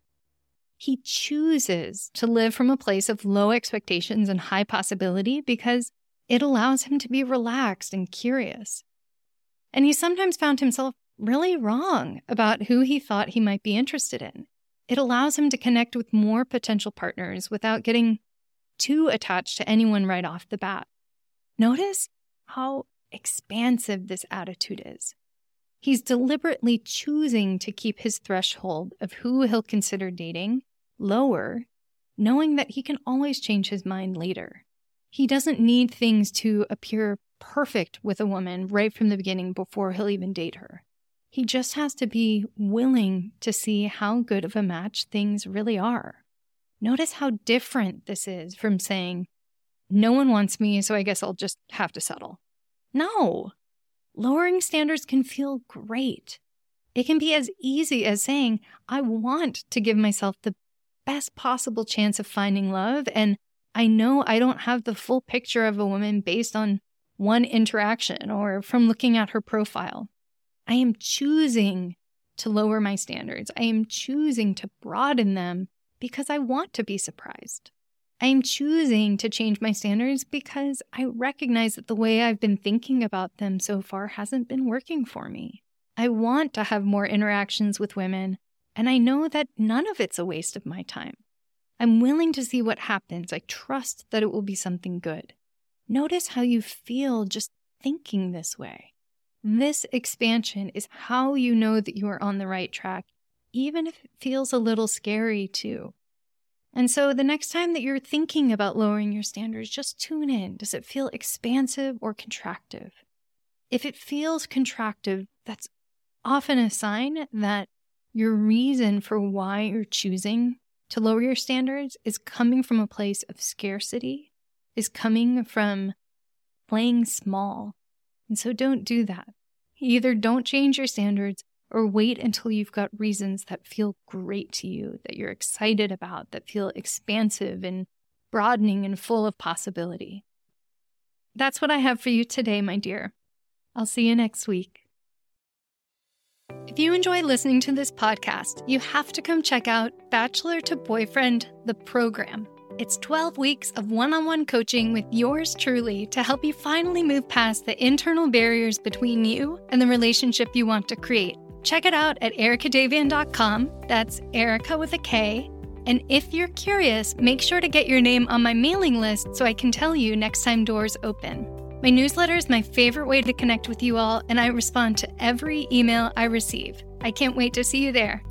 He 0.77 0.97
chooses 1.03 2.09
to 2.13 2.25
live 2.25 2.55
from 2.55 2.69
a 2.69 2.77
place 2.77 3.09
of 3.09 3.25
low 3.25 3.51
expectations 3.51 4.29
and 4.29 4.39
high 4.39 4.63
possibility 4.63 5.41
because 5.41 5.91
it 6.27 6.41
allows 6.41 6.83
him 6.83 6.97
to 6.99 7.09
be 7.09 7.23
relaxed 7.23 7.93
and 7.93 8.09
curious. 8.09 8.83
And 9.73 9.85
he 9.85 9.93
sometimes 9.93 10.37
found 10.37 10.59
himself 10.59 10.95
really 11.19 11.55
wrong 11.55 12.21
about 12.27 12.63
who 12.63 12.81
he 12.81 12.99
thought 12.99 13.29
he 13.29 13.39
might 13.39 13.61
be 13.61 13.77
interested 13.77 14.21
in. 14.21 14.47
It 14.87 14.97
allows 14.97 15.37
him 15.37 15.49
to 15.49 15.57
connect 15.57 15.95
with 15.95 16.13
more 16.13 16.45
potential 16.45 16.91
partners 16.91 17.51
without 17.51 17.83
getting 17.83 18.19
too 18.81 19.07
attached 19.07 19.57
to 19.57 19.69
anyone 19.69 20.05
right 20.05 20.25
off 20.25 20.49
the 20.49 20.57
bat. 20.57 20.87
Notice 21.57 22.09
how 22.47 22.85
expansive 23.11 24.07
this 24.07 24.25
attitude 24.31 24.81
is. 24.85 25.13
He's 25.79 26.01
deliberately 26.01 26.77
choosing 26.77 27.59
to 27.59 27.71
keep 27.71 27.99
his 27.99 28.19
threshold 28.19 28.93
of 28.99 29.13
who 29.13 29.43
he'll 29.43 29.63
consider 29.63 30.11
dating 30.11 30.63
lower, 30.99 31.65
knowing 32.17 32.55
that 32.55 32.71
he 32.71 32.83
can 32.83 32.97
always 33.05 33.39
change 33.39 33.69
his 33.69 33.85
mind 33.85 34.17
later. 34.17 34.65
He 35.09 35.27
doesn't 35.27 35.59
need 35.59 35.91
things 35.91 36.31
to 36.33 36.65
appear 36.69 37.17
perfect 37.39 37.99
with 38.03 38.21
a 38.21 38.25
woman 38.25 38.67
right 38.67 38.93
from 38.93 39.09
the 39.09 39.17
beginning 39.17 39.53
before 39.53 39.91
he'll 39.91 40.09
even 40.09 40.33
date 40.33 40.55
her. 40.55 40.83
He 41.29 41.45
just 41.45 41.73
has 41.73 41.95
to 41.95 42.07
be 42.07 42.45
willing 42.57 43.31
to 43.39 43.51
see 43.51 43.85
how 43.85 44.19
good 44.21 44.45
of 44.45 44.55
a 44.55 44.61
match 44.61 45.05
things 45.05 45.47
really 45.47 45.79
are. 45.79 46.20
Notice 46.81 47.13
how 47.13 47.31
different 47.45 48.07
this 48.07 48.27
is 48.27 48.55
from 48.55 48.79
saying, 48.79 49.27
No 49.89 50.11
one 50.11 50.29
wants 50.29 50.59
me, 50.59 50.81
so 50.81 50.95
I 50.95 51.03
guess 51.03 51.21
I'll 51.21 51.33
just 51.33 51.59
have 51.71 51.91
to 51.93 52.01
settle. 52.01 52.39
No, 52.91 53.51
lowering 54.15 54.59
standards 54.61 55.05
can 55.05 55.23
feel 55.23 55.61
great. 55.67 56.39
It 56.95 57.05
can 57.05 57.19
be 57.19 57.33
as 57.33 57.49
easy 57.61 58.05
as 58.05 58.23
saying, 58.23 58.59
I 58.89 59.01
want 59.01 59.63
to 59.69 59.79
give 59.79 59.95
myself 59.95 60.35
the 60.41 60.55
best 61.05 61.35
possible 61.35 61.85
chance 61.85 62.19
of 62.19 62.27
finding 62.27 62.71
love, 62.71 63.07
and 63.13 63.37
I 63.73 63.87
know 63.87 64.23
I 64.27 64.39
don't 64.39 64.61
have 64.61 64.83
the 64.83 64.95
full 64.95 65.21
picture 65.21 65.65
of 65.65 65.79
a 65.79 65.85
woman 65.85 66.21
based 66.21 66.55
on 66.55 66.81
one 67.15 67.45
interaction 67.45 68.31
or 68.31 68.61
from 68.61 68.87
looking 68.87 69.15
at 69.15 69.29
her 69.29 69.41
profile. 69.41 70.09
I 70.67 70.73
am 70.73 70.95
choosing 70.99 71.95
to 72.37 72.49
lower 72.49 72.81
my 72.81 72.95
standards. 72.95 73.51
I 73.55 73.63
am 73.63 73.85
choosing 73.85 74.55
to 74.55 74.69
broaden 74.81 75.35
them 75.35 75.67
because 76.01 76.29
I 76.29 76.39
want 76.39 76.73
to 76.73 76.83
be 76.83 76.97
surprised. 76.97 77.71
I 78.19 78.25
am 78.25 78.41
choosing 78.41 79.15
to 79.17 79.29
change 79.29 79.61
my 79.61 79.71
standards 79.71 80.25
because 80.25 80.81
I 80.91 81.05
recognize 81.05 81.75
that 81.75 81.87
the 81.87 81.95
way 81.95 82.21
I've 82.21 82.41
been 82.41 82.57
thinking 82.57 83.03
about 83.03 83.37
them 83.37 83.59
so 83.59 83.81
far 83.81 84.07
hasn't 84.07 84.49
been 84.49 84.65
working 84.65 85.05
for 85.05 85.29
me. 85.29 85.63
I 85.95 86.09
want 86.09 86.53
to 86.55 86.65
have 86.65 86.83
more 86.83 87.05
interactions 87.05 87.79
with 87.79 87.95
women, 87.95 88.37
and 88.75 88.89
I 88.89 88.97
know 88.97 89.27
that 89.29 89.47
none 89.57 89.89
of 89.89 89.99
it's 89.99 90.19
a 90.19 90.25
waste 90.25 90.55
of 90.55 90.65
my 90.65 90.81
time. 90.81 91.15
I'm 91.79 91.99
willing 91.99 92.33
to 92.33 92.43
see 92.43 92.61
what 92.61 92.79
happens. 92.79 93.31
I 93.31 93.41
trust 93.47 94.05
that 94.11 94.23
it 94.23 94.31
will 94.31 94.43
be 94.43 94.55
something 94.55 94.99
good. 94.99 95.33
Notice 95.87 96.29
how 96.29 96.41
you 96.41 96.61
feel 96.61 97.25
just 97.25 97.51
thinking 97.81 98.31
this 98.31 98.57
way. 98.57 98.93
This 99.43 99.85
expansion 99.91 100.69
is 100.69 100.87
how 100.91 101.33
you 101.33 101.55
know 101.55 101.81
that 101.81 101.97
you 101.97 102.07
are 102.07 102.21
on 102.21 102.37
the 102.37 102.47
right 102.47 102.71
track, 102.71 103.05
even 103.53 103.87
if 103.87 104.03
it 104.03 104.11
feels 104.19 104.53
a 104.53 104.57
little 104.57 104.87
scary 104.87 105.47
too. 105.47 105.93
And 106.73 106.89
so 106.89 107.13
the 107.13 107.23
next 107.23 107.51
time 107.51 107.73
that 107.73 107.81
you're 107.81 107.99
thinking 107.99 108.51
about 108.51 108.77
lowering 108.77 109.11
your 109.11 109.23
standards, 109.23 109.69
just 109.69 109.99
tune 109.99 110.29
in. 110.29 110.57
Does 110.57 110.73
it 110.73 110.85
feel 110.85 111.09
expansive 111.09 111.97
or 111.99 112.13
contractive? 112.13 112.91
If 113.69 113.85
it 113.85 113.95
feels 113.95 114.47
contractive, 114.47 115.27
that's 115.45 115.67
often 116.23 116.57
a 116.57 116.69
sign 116.69 117.27
that 117.33 117.67
your 118.13 118.33
reason 118.33 119.01
for 119.01 119.19
why 119.19 119.61
you're 119.61 119.83
choosing 119.83 120.57
to 120.89 120.99
lower 120.99 121.21
your 121.21 121.35
standards 121.35 121.97
is 122.03 122.17
coming 122.17 122.63
from 122.63 122.79
a 122.79 122.87
place 122.87 123.23
of 123.23 123.41
scarcity, 123.41 124.31
is 124.75 124.89
coming 124.89 125.43
from 125.43 125.93
playing 126.67 127.05
small. 127.05 127.75
And 128.29 128.37
so 128.37 128.53
don't 128.53 128.83
do 128.83 129.05
that. 129.05 129.27
Either 129.79 130.13
don't 130.13 130.45
change 130.45 130.77
your 130.77 130.87
standards 130.87 131.43
or 131.71 131.87
wait 131.87 132.19
until 132.19 132.51
you've 132.51 132.71
got 132.71 132.89
reasons 132.97 133.45
that 133.45 133.65
feel 133.65 133.95
great 134.05 134.51
to 134.51 134.67
you, 134.67 134.99
that 135.03 135.17
you're 135.17 135.31
excited 135.31 135.91
about, 135.91 136.31
that 136.31 136.47
feel 136.47 136.71
expansive 136.75 137.63
and 137.63 137.87
broadening 138.31 138.85
and 138.85 138.99
full 138.99 139.25
of 139.25 139.37
possibility. 139.37 140.23
That's 141.35 141.61
what 141.61 141.71
I 141.71 141.77
have 141.77 142.01
for 142.01 142.09
you 142.09 142.23
today, 142.23 142.61
my 142.61 142.77
dear. 142.77 143.13
I'll 143.75 143.85
see 143.85 144.07
you 144.07 144.15
next 144.15 144.47
week. 144.47 144.81
If 146.67 146.77
you 146.77 146.93
enjoy 146.93 147.21
listening 147.21 147.61
to 147.61 147.71
this 147.71 147.91
podcast, 147.91 148.63
you 148.67 148.79
have 148.79 149.11
to 149.13 149.21
come 149.21 149.41
check 149.41 149.67
out 149.67 149.93
Bachelor 150.09 150.61
to 150.61 150.75
Boyfriend, 150.75 151.47
the 151.65 151.73
program. 151.73 152.47
It's 152.77 152.97
12 152.97 153.37
weeks 153.37 153.71
of 153.71 153.91
one 153.91 154.13
on 154.13 154.25
one 154.25 154.45
coaching 154.45 154.93
with 154.93 155.05
yours 155.11 155.55
truly 155.55 156.05
to 156.07 156.23
help 156.23 156.43
you 156.43 156.53
finally 156.53 157.03
move 157.03 157.27
past 157.27 157.65
the 157.65 157.81
internal 157.83 158.29
barriers 158.29 158.77
between 158.79 159.23
you 159.25 159.59
and 159.69 159.81
the 159.81 159.87
relationship 159.87 160.49
you 160.53 160.65
want 160.65 160.87
to 160.87 160.95
create. 160.95 161.37
Check 161.63 161.85
it 161.85 161.93
out 161.93 162.17
at 162.21 162.33
erikadavian.com. 162.33 163.71
That's 163.87 164.21
Erika 164.33 164.77
with 164.77 164.93
a 164.93 164.97
K. 164.97 165.49
And 165.87 166.03
if 166.09 166.33
you're 166.33 166.47
curious, 166.49 167.15
make 167.17 167.41
sure 167.41 167.59
to 167.59 167.67
get 167.67 167.87
your 167.87 168.01
name 168.01 168.27
on 168.27 168.43
my 168.43 168.53
mailing 168.53 169.01
list 169.01 169.35
so 169.35 169.45
I 169.45 169.53
can 169.53 169.71
tell 169.71 169.95
you 169.95 170.15
next 170.15 170.43
time 170.43 170.63
doors 170.63 170.95
open. 171.03 171.47
My 171.81 171.89
newsletter 171.89 172.35
is 172.35 172.49
my 172.49 172.61
favorite 172.61 173.07
way 173.07 173.23
to 173.23 173.33
connect 173.33 173.67
with 173.67 173.81
you 173.81 173.97
all, 173.97 174.21
and 174.29 174.39
I 174.39 174.47
respond 174.47 174.97
to 174.99 175.23
every 175.23 175.67
email 175.71 176.11
I 176.15 176.25
receive. 176.25 176.83
I 177.01 177.09
can't 177.09 177.35
wait 177.35 177.53
to 177.53 177.63
see 177.63 177.83
you 177.83 177.91
there. 177.91 178.21